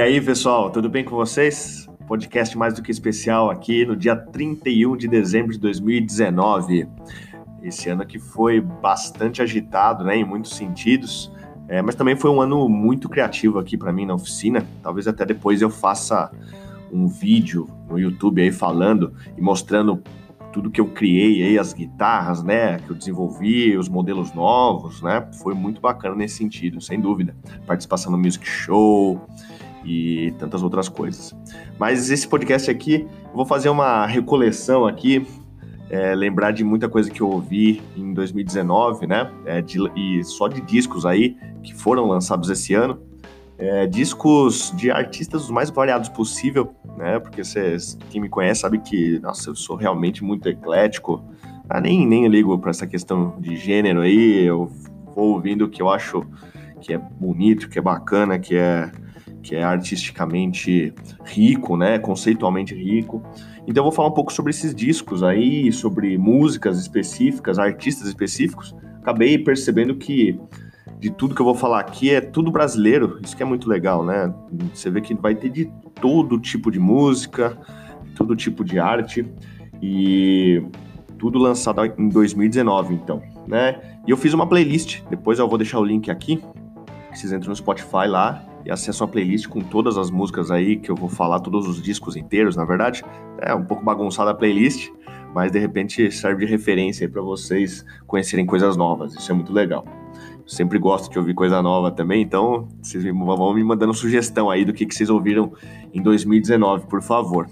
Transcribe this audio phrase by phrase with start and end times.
[0.00, 1.86] E aí, pessoal, tudo bem com vocês?
[2.08, 6.88] Podcast mais do que especial aqui no dia 31 de dezembro de 2019.
[7.62, 11.30] Esse ano que foi bastante agitado, né, em muitos sentidos,
[11.68, 14.66] é, mas também foi um ano muito criativo aqui para mim na oficina.
[14.82, 16.32] Talvez até depois eu faça
[16.90, 20.02] um vídeo no YouTube aí falando e mostrando
[20.50, 25.28] tudo que eu criei aí, as guitarras, né, que eu desenvolvi, os modelos novos, né,
[25.42, 27.36] foi muito bacana nesse sentido, sem dúvida.
[27.66, 29.20] Participação no Music Show,
[29.84, 31.34] e tantas outras coisas.
[31.78, 35.26] Mas esse podcast aqui, eu vou fazer uma recoleção aqui,
[35.88, 39.30] é, lembrar de muita coisa que eu ouvi em 2019, né?
[39.44, 43.00] É, de, e só de discos aí que foram lançados esse ano.
[43.58, 47.18] É, discos de artistas os mais variados possível, né?
[47.18, 51.22] Porque cês, quem me conhece sabe que, nossa, eu sou realmente muito eclético.
[51.68, 54.44] Ah, nem, nem ligo para essa questão de gênero aí.
[54.44, 54.70] Eu
[55.14, 56.24] vou ouvindo o que eu acho
[56.80, 58.90] que é bonito, que é bacana, que é
[59.42, 60.92] que é artisticamente
[61.24, 63.22] rico, né, conceitualmente rico.
[63.66, 68.74] Então eu vou falar um pouco sobre esses discos aí, sobre músicas específicas, artistas específicos.
[69.00, 70.38] Acabei percebendo que
[70.98, 74.04] de tudo que eu vou falar aqui é tudo brasileiro, isso que é muito legal,
[74.04, 74.32] né?
[74.74, 77.56] Você vê que vai ter de todo tipo de música,
[78.14, 79.26] todo tipo de arte
[79.80, 80.62] e
[81.18, 83.80] tudo lançado em 2019, então, né?
[84.06, 86.42] E eu fiz uma playlist, depois eu vou deixar o link aqui,
[87.12, 90.90] vocês entram no Spotify lá e acessam a playlist com todas as músicas aí que
[90.90, 93.02] eu vou falar, todos os discos inteiros, na verdade.
[93.40, 94.90] É um pouco bagunçada a playlist,
[95.34, 99.14] mas de repente serve de referência aí para vocês conhecerem coisas novas.
[99.14, 99.84] Isso é muito legal.
[100.38, 104.64] Eu sempre gosto de ouvir coisa nova também, então vocês vão me mandando sugestão aí
[104.64, 105.52] do que, que vocês ouviram
[105.92, 107.48] em 2019, por favor.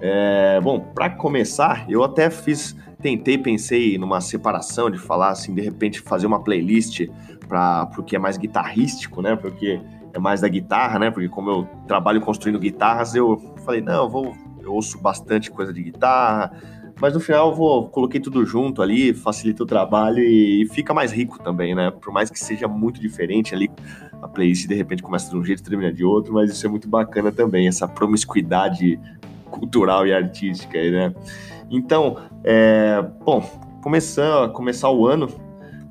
[0.00, 5.60] É, bom, para começar, eu até fiz, tentei, pensei numa separação de falar assim, de
[5.60, 7.06] repente fazer uma playlist
[7.46, 9.36] para o que é mais guitarrístico, né?
[9.36, 9.80] Porque
[10.18, 11.10] mais da guitarra, né?
[11.10, 15.72] Porque como eu trabalho construindo guitarras, eu falei, não, eu vou, eu ouço bastante coisa
[15.72, 16.52] de guitarra,
[17.00, 20.92] mas no final eu vou, coloquei tudo junto ali, facilita o trabalho e, e, fica
[20.92, 21.90] mais rico também, né?
[21.90, 23.70] Por mais que seja muito diferente ali,
[24.20, 26.68] a playlist de repente começa de um jeito e termina de outro, mas isso é
[26.68, 29.00] muito bacana também, essa promiscuidade
[29.50, 31.14] cultural e artística aí, né?
[31.70, 33.40] Então, é, bom,
[33.82, 35.28] começar, começar o ano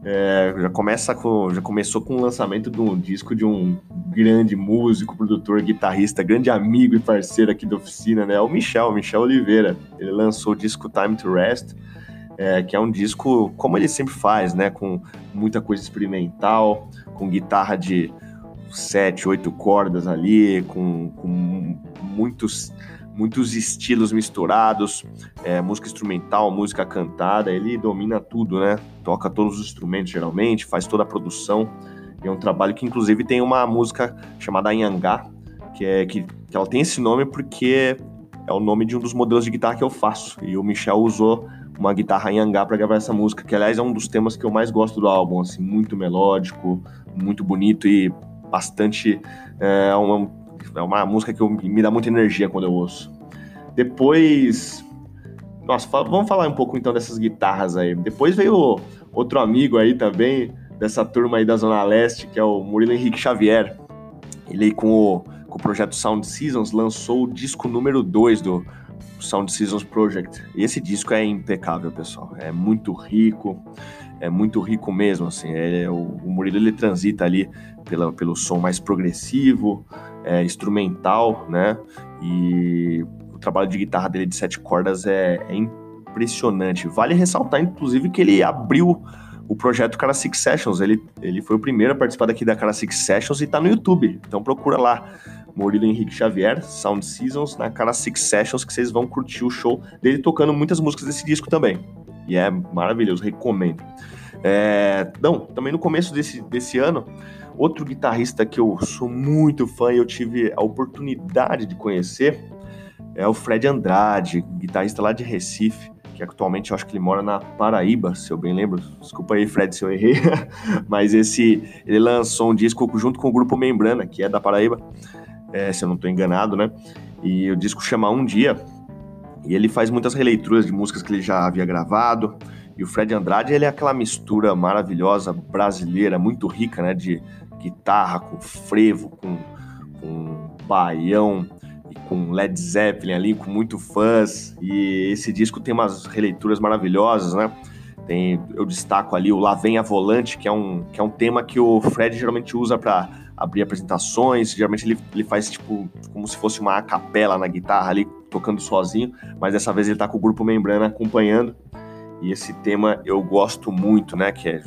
[0.03, 3.77] é, já começa com, já começou com o lançamento de um disco de um
[4.07, 8.39] grande músico, produtor, guitarrista, grande amigo e parceiro aqui da oficina, né?
[8.39, 9.75] O Michel, Michel Oliveira.
[9.97, 11.75] Ele lançou o disco Time to Rest,
[12.37, 14.69] é, que é um disco como ele sempre faz, né?
[14.69, 15.01] Com
[15.33, 18.13] muita coisa experimental, com guitarra de
[18.71, 22.71] sete, oito cordas ali, com, com muitos
[23.19, 25.03] muitos estilos misturados,
[25.43, 28.77] é, música instrumental, música cantada, ele domina tudo, né?
[29.03, 31.69] Toca todos os instrumentos geralmente, faz toda a produção.
[32.23, 35.25] E é um trabalho que inclusive tem uma música chamada Yangá,
[35.75, 37.97] que é que, que ela tem esse nome porque
[38.47, 40.37] é o nome de um dos modelos de guitarra que eu faço.
[40.41, 41.45] E o Michel usou
[41.77, 44.49] uma guitarra Yangá para gravar essa música, que aliás é um dos temas que eu
[44.49, 46.81] mais gosto do álbum, assim, muito melódico,
[47.21, 48.09] muito bonito e
[48.49, 49.19] bastante
[49.59, 50.29] é, uma,
[50.75, 53.11] é uma música que eu, me dá muita energia quando eu ouço.
[53.75, 54.85] Depois.
[55.63, 57.93] Nossa, vamos falar um pouco então dessas guitarras aí.
[57.95, 58.79] Depois veio
[59.11, 63.19] outro amigo aí também, dessa turma aí da Zona Leste, que é o Murilo Henrique
[63.19, 63.77] Xavier.
[64.49, 68.65] Ele, com o, com o projeto Sound Seasons, lançou o disco número 2 do
[69.19, 70.43] Sound Seasons Project.
[70.55, 72.33] E esse disco é impecável, pessoal.
[72.37, 73.61] É muito rico,
[74.19, 75.49] é muito rico mesmo, assim.
[75.53, 77.49] É, o, o Murilo, ele transita ali
[77.85, 79.85] pela, pelo som mais progressivo,
[80.23, 81.77] é, instrumental, né?
[82.21, 86.87] E o trabalho de guitarra dele de sete cordas é, é impressionante.
[86.87, 89.01] Vale ressaltar, inclusive, que ele abriu
[89.47, 90.79] o projeto Cara Six Sessions.
[90.79, 93.67] Ele, ele foi o primeiro a participar daqui da Cara Six Sessions e tá no
[93.67, 94.19] YouTube.
[94.27, 95.05] Então procura lá.
[95.55, 99.81] Murilo Henrique Xavier, Sound Seasons, na Cara Six Sessions, que vocês vão curtir o show
[100.01, 101.79] dele tocando muitas músicas desse disco também.
[102.27, 103.83] E é maravilhoso, recomendo.
[104.43, 107.05] É, não, também no começo desse, desse ano,
[107.57, 112.39] outro guitarrista que eu sou muito fã e eu tive a oportunidade de conhecer
[113.15, 117.21] é o Fred Andrade, guitarrista lá de Recife, que atualmente eu acho que ele mora
[117.21, 118.81] na Paraíba, se eu bem lembro.
[119.01, 120.13] Desculpa aí, Fred, se eu errei.
[120.87, 124.79] Mas esse ele lançou um disco junto com o grupo Membrana, que é da Paraíba,
[125.51, 126.71] é, se eu não estou enganado, né?
[127.23, 128.55] E o disco chama Um Dia.
[129.45, 132.37] E ele faz muitas releituras de músicas que ele já havia gravado.
[132.79, 136.93] E o Fred Andrade, ele é aquela mistura maravilhosa brasileira, muito rica, né?
[136.93, 137.21] De
[137.59, 139.37] guitarra com frevo, com,
[139.99, 141.45] com baião,
[142.07, 144.55] com Led Zeppelin ali, com muito fãs.
[144.61, 147.51] E esse disco tem umas releituras maravilhosas, né?
[148.07, 151.09] Tem, eu destaco ali o Lá Vem a Volante, que é um, que é um
[151.09, 154.53] tema que o Fred geralmente usa para abrir apresentações.
[154.53, 159.11] Geralmente ele, ele faz tipo como se fosse uma capela na guitarra ali, tocando sozinho,
[159.37, 161.53] mas dessa vez ele tá com o grupo Membrana acompanhando.
[162.21, 164.31] E esse tema eu gosto muito, né?
[164.31, 164.63] Que é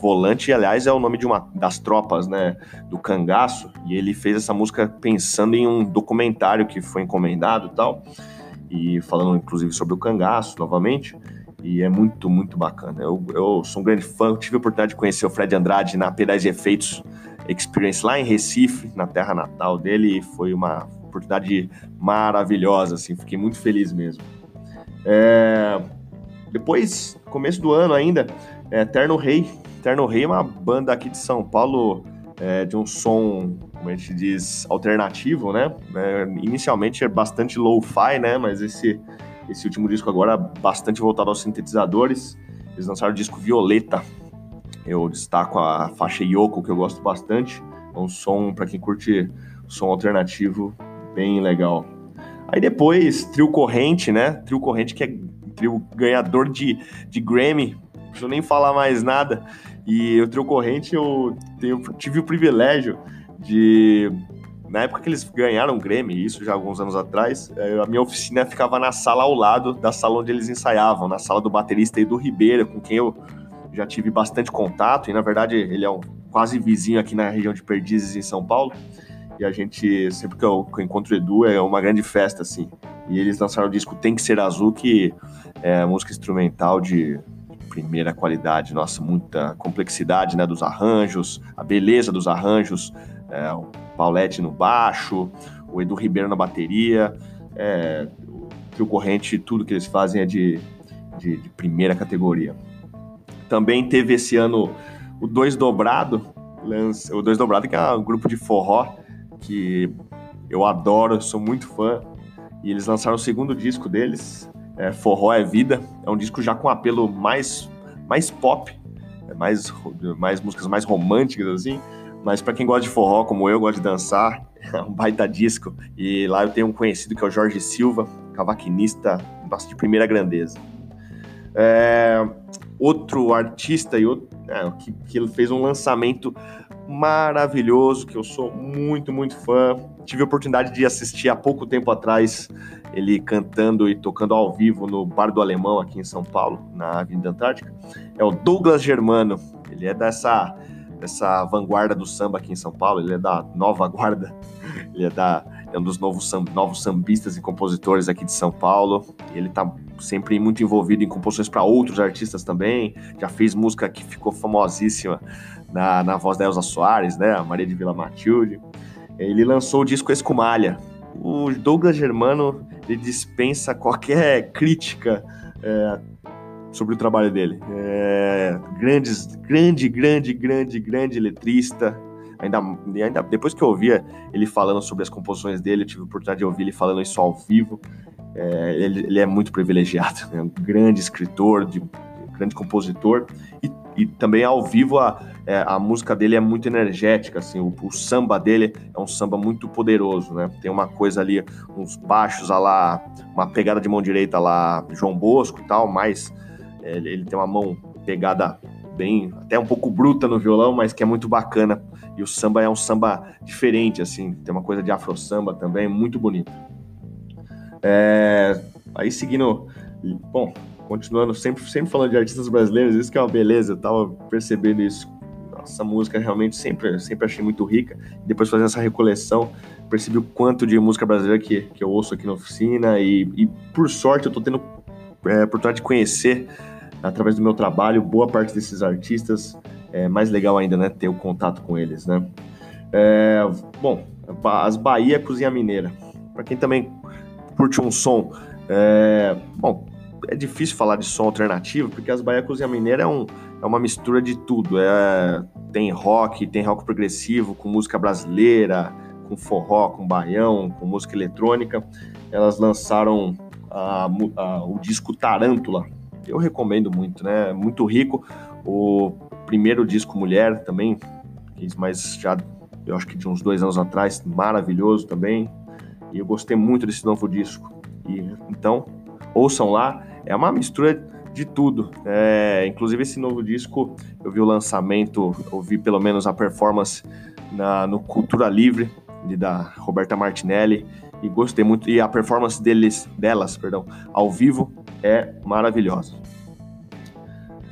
[0.00, 2.56] Volante, aliás, é o nome de uma das tropas, né,
[2.88, 7.76] do cangaço, e ele fez essa música pensando em um documentário que foi encomendado e
[7.76, 8.02] tal,
[8.70, 11.14] e falando inclusive sobre o cangaço novamente,
[11.62, 13.02] e é muito, muito bacana.
[13.02, 16.10] Eu, eu sou um grande fã, tive a oportunidade de conhecer o Fred Andrade na
[16.10, 17.02] Pedais e Efeitos
[17.46, 21.68] Experience lá em Recife, na terra natal dele, e foi uma oportunidade
[21.98, 24.22] maravilhosa, assim, fiquei muito feliz mesmo.
[25.04, 25.78] É...
[26.50, 28.26] Depois, começo do ano ainda,
[28.70, 29.46] é, Eterno Rei
[29.82, 32.04] Terno Rei é uma banda aqui de São Paulo
[32.38, 35.74] é, de um som, como a gente diz, alternativo, né?
[35.94, 38.36] É, inicialmente é bastante low-fi, né?
[38.36, 39.00] Mas esse,
[39.48, 42.38] esse último disco agora é bastante voltado aos sintetizadores.
[42.74, 44.02] Eles lançaram o disco Violeta.
[44.86, 47.62] Eu destaco a faixa Yoko, que eu gosto bastante.
[47.94, 49.30] É um som, para quem curte
[49.66, 50.74] som alternativo,
[51.14, 51.86] bem legal.
[52.48, 54.32] Aí depois, Trio Corrente, né?
[54.32, 55.14] Trio Corrente que é
[55.60, 56.78] trio ganhador de,
[57.08, 59.44] de Grammy, não preciso nem falar mais nada.
[59.86, 62.98] E o trio corrente eu tenho, tive o privilégio
[63.38, 64.10] de.
[64.68, 68.00] Na época que eles ganharam o Grêmio, isso já alguns anos atrás, eh, a minha
[68.00, 72.00] oficina ficava na sala ao lado da sala onde eles ensaiavam, na sala do baterista
[72.00, 73.12] Edu Ribeira, com quem eu
[73.72, 75.98] já tive bastante contato, e na verdade ele é um
[76.30, 78.72] quase vizinho aqui na região de Perdizes, em São Paulo.
[79.40, 82.42] E a gente, sempre que eu, que eu encontro o Edu, é uma grande festa,
[82.42, 82.68] assim.
[83.10, 85.12] E eles lançaram o disco Tem Que Ser Azul, que
[85.62, 87.18] é música instrumental de
[87.68, 92.92] primeira qualidade, nossa, muita complexidade né, dos arranjos, a beleza dos arranjos,
[93.28, 93.66] é, o
[93.96, 95.30] Paulette no baixo,
[95.72, 97.16] o Edu Ribeiro na bateria,
[97.54, 100.58] é, o Trio Corrente, tudo que eles fazem é de,
[101.18, 102.56] de, de primeira categoria.
[103.48, 104.70] Também teve esse ano
[105.20, 106.26] o Dois Dobrado,
[107.12, 108.94] o Dois Dobrado que é um grupo de forró
[109.40, 109.92] que
[110.48, 112.00] eu adoro, sou muito fã,
[112.62, 115.80] e eles lançaram o segundo disco deles, é, Forró é Vida.
[116.04, 117.68] É um disco já com apelo mais,
[118.08, 118.72] mais pop,
[119.28, 119.72] é mais,
[120.18, 121.80] mais músicas mais românticas, assim.
[122.24, 124.42] Mas para quem gosta de forró, como eu, gosta de dançar,
[124.72, 125.74] é um baita disco.
[125.96, 129.18] E lá eu tenho um conhecido que é o Jorge Silva, cavaquinista
[129.68, 130.58] de primeira grandeza.
[131.54, 132.24] É,
[132.78, 136.34] outro artista e outro, é, que, que fez um lançamento
[136.90, 139.76] maravilhoso, que eu sou muito, muito fã.
[140.04, 142.48] Tive a oportunidade de assistir há pouco tempo atrás
[142.92, 147.00] ele cantando e tocando ao vivo no Bar do Alemão, aqui em São Paulo, na
[147.00, 147.72] Avenida Antártica.
[148.18, 149.36] É o Douglas Germano.
[149.70, 150.54] Ele é dessa,
[150.98, 154.34] dessa vanguarda do samba aqui em São Paulo, ele é da nova guarda,
[154.92, 159.04] ele é, da, é um dos novos, novos sambistas e compositores aqui de São Paulo.
[159.34, 159.70] Ele está
[160.00, 162.94] sempre muito envolvido em composições para outros artistas também.
[163.18, 165.20] Já fez música que ficou famosíssima
[165.72, 167.34] na, na voz da Elza Soares, né?
[167.34, 168.60] A Maria de Vila Matilde.
[169.18, 170.78] Ele lançou o disco Escumalha.
[171.14, 175.24] O Douglas Germano dispensa qualquer crítica
[175.62, 176.00] é,
[176.72, 177.60] sobre o trabalho dele.
[177.70, 181.96] É, grandes, grande, grande, grande, grande letrista.
[182.42, 186.04] Ainda, ainda depois que eu ouvia ele falando sobre as composições dele, eu tive a
[186.04, 187.80] oportunidade de ouvir ele falando isso ao vivo.
[188.34, 191.82] É, ele, ele, é muito privilegiado, é um grande escritor, de,
[192.40, 193.26] grande compositor
[193.62, 197.74] e, e também ao vivo a, é, a música dele é muito energética, assim, o,
[197.82, 200.50] o, samba dele é um samba muito poderoso, né?
[200.62, 201.44] Tem uma coisa ali,
[201.76, 203.04] uns baixos a lá,
[203.34, 206.32] uma pegada de mão direita lá, João Bosco e tal, mas
[206.82, 208.58] é, ele, ele tem uma mão pegada
[208.96, 211.82] bem, até um pouco bruta no violão, mas que é muito bacana.
[212.20, 215.88] E o samba é um samba diferente, assim, tem uma coisa de afro samba também,
[215.88, 216.52] muito bonito.
[217.82, 218.60] É,
[218.94, 219.68] aí seguindo,
[220.30, 220.52] bom,
[220.86, 224.82] continuando sempre, sempre falando de artistas brasileiros, isso que é uma beleza, eu tava percebendo
[224.82, 225.08] isso
[225.62, 227.96] essa música realmente sempre, sempre achei muito rica.
[228.26, 229.50] Depois fazendo essa recoleção,
[229.88, 233.46] percebi o quanto de música brasileira que, que eu ouço aqui na oficina e, e
[233.72, 234.60] por sorte eu tô tendo
[235.24, 236.48] é, oportunidade de conhecer
[237.02, 239.56] através do meu trabalho boa parte desses artistas.
[239.92, 242.24] É mais legal ainda, né, ter o contato com eles, né?
[242.92, 243.42] É,
[243.80, 244.04] bom,
[244.44, 245.92] as Bahia Cozinha Mineira.
[246.34, 246.90] Para quem também
[247.56, 248.32] curte um som,
[248.68, 249.86] é, bom,
[250.28, 253.26] é difícil falar de som alternativo, porque as Bahia Cozinha Mineira é, um,
[253.60, 254.78] é uma mistura de tudo.
[254.78, 255.42] É,
[255.72, 258.92] tem rock, tem rock progressivo, com música brasileira,
[259.28, 261.84] com forró, com baião, com música eletrônica.
[262.30, 263.34] Elas lançaram
[263.70, 265.86] a, a, o disco Tarântula.
[266.26, 267.52] Eu recomendo muito, né?
[267.52, 268.24] Muito rico.
[268.64, 269.12] O
[269.50, 270.96] primeiro disco Mulher também,
[271.76, 272.36] mas já
[272.86, 275.50] eu acho que de uns dois anos atrás, maravilhoso também.
[276.12, 277.82] E eu gostei muito desse novo disco.
[278.08, 278.86] E então
[279.34, 280.06] ouçam lá.
[280.24, 281.04] É uma mistura
[281.34, 281.90] de tudo.
[282.06, 287.02] É, inclusive esse novo disco, eu vi o lançamento, eu vi pelo menos a performance
[287.50, 288.88] na, no Cultura Livre,
[289.36, 290.86] da Roberta Martinelli,
[291.22, 291.90] e gostei muito.
[291.90, 296.14] E a performance deles, delas, perdão, ao vivo é maravilhosa.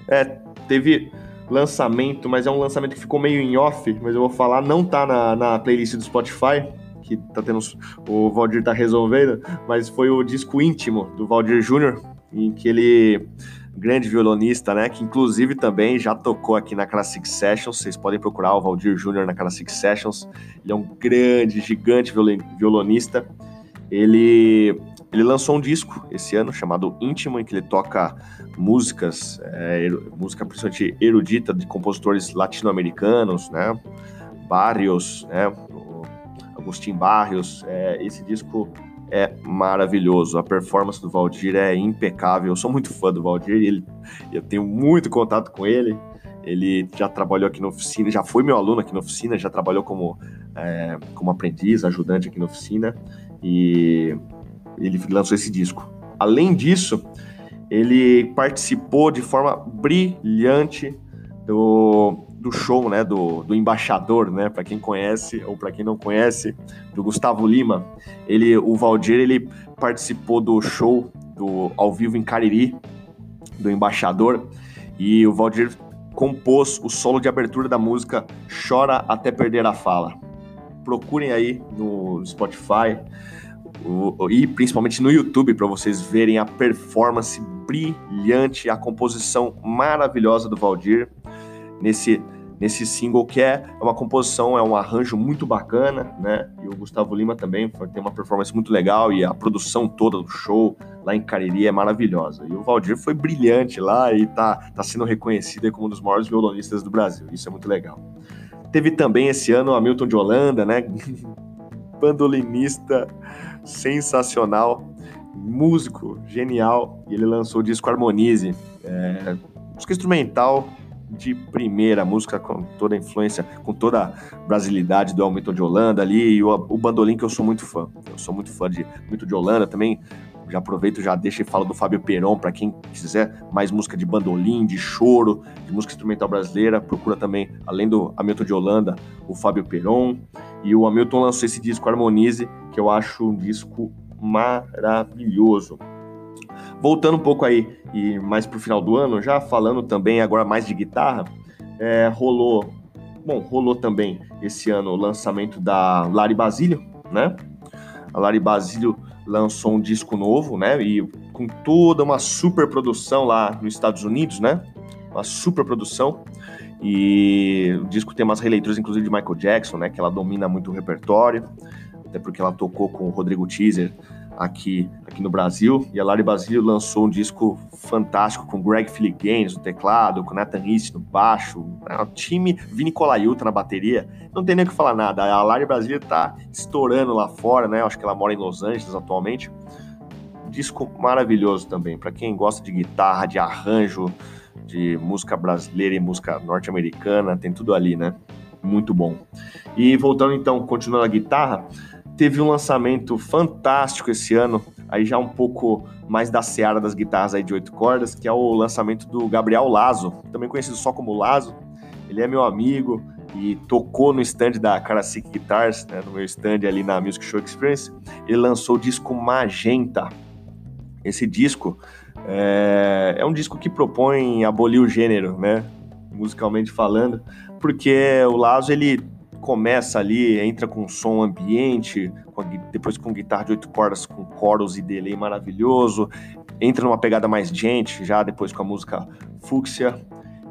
[0.08, 0.24] É,
[0.66, 1.12] teve
[1.50, 4.84] lançamento, mas é um lançamento que ficou meio em off, mas eu vou falar, não
[4.84, 6.66] tá na, na playlist do Spotify,
[7.02, 7.58] que tá tendo
[8.08, 12.02] o Valdir tá resolvendo, mas foi o disco íntimo do Valdir Júnior,
[12.32, 13.26] em que ele
[13.78, 18.54] grande violonista, né, que inclusive também já tocou aqui na Classic Sessions, vocês podem procurar
[18.54, 20.28] o Valdir Júnior na Classic Sessions.
[20.64, 22.12] Ele é um grande, gigante
[22.58, 23.24] violonista.
[23.90, 24.78] Ele
[25.12, 28.14] ele lançou um disco esse ano chamado Íntimo, em que ele toca
[28.56, 33.78] músicas, é, música principalmente erudita de compositores latino-americanos, né?
[34.48, 35.52] Barrios, né?
[36.56, 37.64] Agustin Barrios.
[37.66, 38.68] É, esse disco
[39.10, 40.36] é maravilhoso.
[40.36, 42.52] A performance do Valdir é impecável.
[42.52, 43.84] Eu sou muito fã do Valdir, ele,
[44.30, 45.96] eu tenho muito contato com ele.
[46.44, 49.82] Ele já trabalhou aqui na oficina, já foi meu aluno aqui na oficina, já trabalhou
[49.82, 50.18] como,
[50.54, 52.96] é, como aprendiz, ajudante aqui na oficina,
[53.42, 54.16] e
[54.80, 55.88] ele lançou esse disco.
[56.18, 57.04] Além disso,
[57.70, 60.94] ele participou de forma brilhante
[61.46, 65.96] do, do show, né, do, do embaixador, né, para quem conhece ou para quem não
[65.96, 66.54] conhece,
[66.94, 67.84] do Gustavo Lima.
[68.26, 72.76] Ele, o Valdir, ele participou do show do ao vivo em Cariri
[73.58, 74.48] do embaixador
[74.98, 75.70] e o Valdir
[76.14, 78.26] compôs o solo de abertura da música
[78.66, 80.14] Chora até perder a fala.
[80.84, 82.98] Procurem aí no Spotify
[84.30, 91.08] e principalmente no YouTube para vocês verem a performance brilhante, a composição maravilhosa do Valdir
[91.80, 92.22] nesse
[92.60, 96.50] nesse single que é uma composição, é um arranjo muito bacana, né?
[96.62, 100.28] E o Gustavo Lima também tem uma performance muito legal e a produção toda do
[100.28, 102.44] show lá em Cariri é maravilhosa.
[102.48, 106.28] E o Valdir foi brilhante lá e tá, tá sendo reconhecido como um dos maiores
[106.28, 107.26] violonistas do Brasil.
[107.32, 108.00] Isso é muito legal.
[108.72, 110.82] Teve também esse ano o Hamilton de Holanda, né?
[112.00, 113.08] Bandolinista
[113.68, 114.82] sensacional,
[115.34, 119.36] músico genial, e ele lançou o disco Harmonize, é,
[119.74, 120.68] música instrumental
[121.10, 126.02] de primeira, música com toda a influência, com toda a brasilidade do Hamilton de Holanda
[126.02, 127.88] ali, e o, o bandolim que eu sou muito fã.
[128.10, 130.00] Eu sou muito fã de Hamilton de Holanda também.
[130.50, 134.06] Já aproveito, já deixo e falo do Fábio Peron, para quem quiser mais música de
[134.06, 139.34] bandolim, de choro, de música instrumental brasileira, procura também, além do Hamilton de Holanda, o
[139.34, 140.16] Fábio Peron.
[140.64, 145.78] E o Hamilton lançou esse disco Harmonize, que eu acho um disco maravilhoso.
[146.80, 150.66] Voltando um pouco aí e mais pro final do ano, já falando também agora mais
[150.66, 151.24] de guitarra,
[151.78, 152.72] é, rolou,
[153.24, 157.36] bom, rolou também esse ano o lançamento da Lari Basílio, né?
[158.12, 158.96] A Lari Basílio
[159.26, 160.80] lançou um disco novo, né?
[160.82, 164.62] E com toda uma super produção lá nos Estados Unidos, né?
[165.10, 166.24] Uma super produção.
[166.82, 169.90] E o disco tem umas releituras, inclusive, de Michael Jackson, né?
[169.90, 171.44] Que ela domina muito o repertório,
[172.06, 173.92] até porque ela tocou com o Rodrigo Teaser
[174.38, 175.86] aqui, aqui no Brasil.
[175.92, 180.64] E a Lari Basílio lançou um disco fantástico com Greg Gaines no teclado, com Nathan
[180.64, 184.08] East no baixo, o time Vini Colaiuta na bateria.
[184.32, 185.24] Não tem nem o que falar nada.
[185.24, 187.82] A Lari Basílio tá estourando lá fora, né?
[187.82, 189.50] Acho que ela mora em Los Angeles atualmente.
[190.48, 194.06] Disco maravilhoso também, para quem gosta de guitarra, de arranjo,
[194.64, 198.14] de música brasileira e música norte-americana, tem tudo ali, né?
[198.62, 199.14] Muito bom.
[199.76, 201.64] E voltando então, continuando a guitarra,
[202.18, 207.32] teve um lançamento fantástico esse ano, aí já um pouco mais da seara das guitarras
[207.32, 211.16] aí de oito cordas, que é o lançamento do Gabriel Lazo, também conhecido só como
[211.16, 211.54] Lazo.
[212.10, 213.00] Ele é meu amigo
[213.36, 217.38] e tocou no stand da Karasik Guitars, né, no meu stand ali na Music Show
[217.38, 217.92] Experience.
[218.26, 220.08] Ele lançou o disco Magenta.
[221.04, 221.78] Esse disco
[222.26, 225.64] é, é um disco que propõe abolir o gênero, né,
[226.10, 227.22] musicalmente falando,
[227.60, 229.06] porque o Lazo ele
[229.40, 234.24] começa ali, entra com som ambiente, com a, depois com guitarra de oito cordas, com
[234.24, 236.08] coros e delay maravilhoso,
[236.60, 239.08] entra numa pegada mais gente, já depois com a música
[239.40, 240.00] Fúcsia,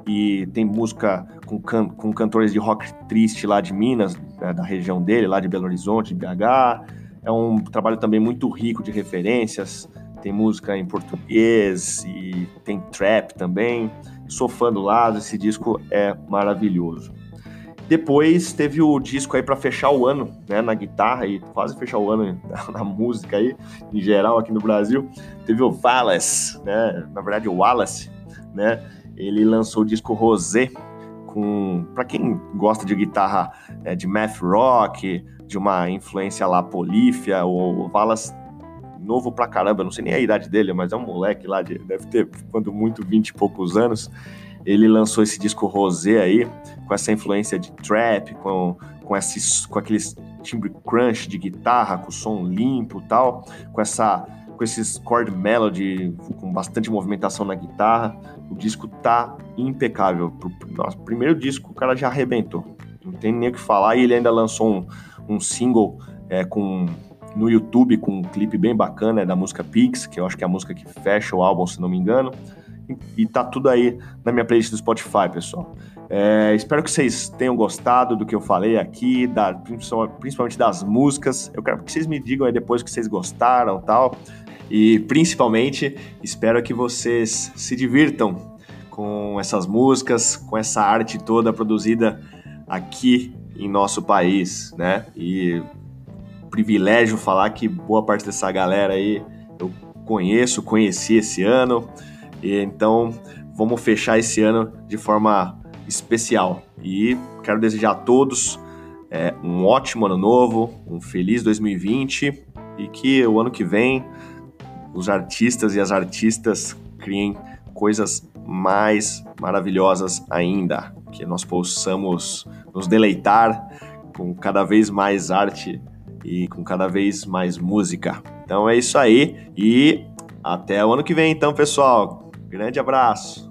[0.08, 4.63] e tem música com, can, com cantores de rock triste lá de Minas, né, da
[4.63, 6.86] região dele, lá de Belo Horizonte, de BH.
[7.24, 9.89] É um trabalho também muito rico de referências,
[10.22, 13.91] tem música em português e tem trap também.
[14.27, 17.17] Sou fã do lado, esse disco é maravilhoso.
[17.88, 21.98] Depois teve o disco aí para fechar o ano, né, na guitarra e quase fechar
[21.98, 22.39] o ano
[22.72, 23.56] na, música aí,
[23.94, 25.10] em geral aqui no Brasil.
[25.46, 28.12] Teve o Wallace, né, na verdade o Wallace,
[28.53, 28.84] né,
[29.15, 30.70] ele lançou o disco Rosé
[31.25, 33.51] com, para quem gosta de guitarra
[33.86, 38.34] é, de math rock, de uma influência lá polífia, o Wallace
[39.00, 41.79] novo pra caramba, não sei nem a idade dele, mas é um moleque lá, de,
[41.79, 44.12] deve ter, quando muito, 20 e poucos anos.
[44.68, 46.46] Ele lançou esse disco Rosé aí,
[46.86, 52.12] com essa influência de trap, com, com, esses, com aqueles timbre crunch de guitarra, com
[52.12, 58.18] som limpo tal, com essa com esses chord melody, com bastante movimentação na guitarra.
[58.50, 60.34] O disco tá impecável.
[60.72, 62.76] Nosso primeiro disco o cara já arrebentou.
[63.06, 63.96] Não tem nem o que falar.
[63.96, 66.88] E ele ainda lançou um, um single é, com
[67.36, 70.44] no YouTube com um clipe bem bacana é da música Pix, que eu acho que
[70.44, 72.32] é a música que fecha o álbum, se não me engano.
[73.17, 75.75] E, tá tudo aí na minha playlist do Spotify, pessoal.
[76.10, 81.51] É, espero que vocês tenham gostado do que eu falei aqui, da, principalmente das músicas.
[81.53, 84.15] Eu quero que vocês me digam aí depois que vocês gostaram tal.
[84.70, 88.58] E principalmente espero que vocês se divirtam
[88.89, 92.22] com essas músicas, com essa arte toda produzida
[92.67, 95.06] aqui em nosso país, né?
[95.15, 95.62] E
[96.50, 99.22] privilégio falar que boa parte dessa galera aí
[99.60, 99.72] eu
[100.06, 101.88] conheço, conheci esse ano.
[102.41, 103.13] E então
[103.56, 106.62] vamos fechar esse ano de forma especial.
[106.84, 108.60] E quero desejar a todos
[109.10, 112.46] é, um ótimo ano novo, um feliz 2020
[112.77, 114.03] e que o ano que vem
[114.94, 117.36] os artistas e as artistas criem
[117.74, 123.67] coisas mais maravilhosas ainda, que nós possamos nos deleitar
[124.15, 125.79] com cada vez mais arte
[126.25, 128.22] e com cada vez mais música.
[128.44, 130.03] Então é isso aí e
[130.44, 132.26] até o ano que vem, então, pessoal.
[132.50, 133.47] Grande abraço.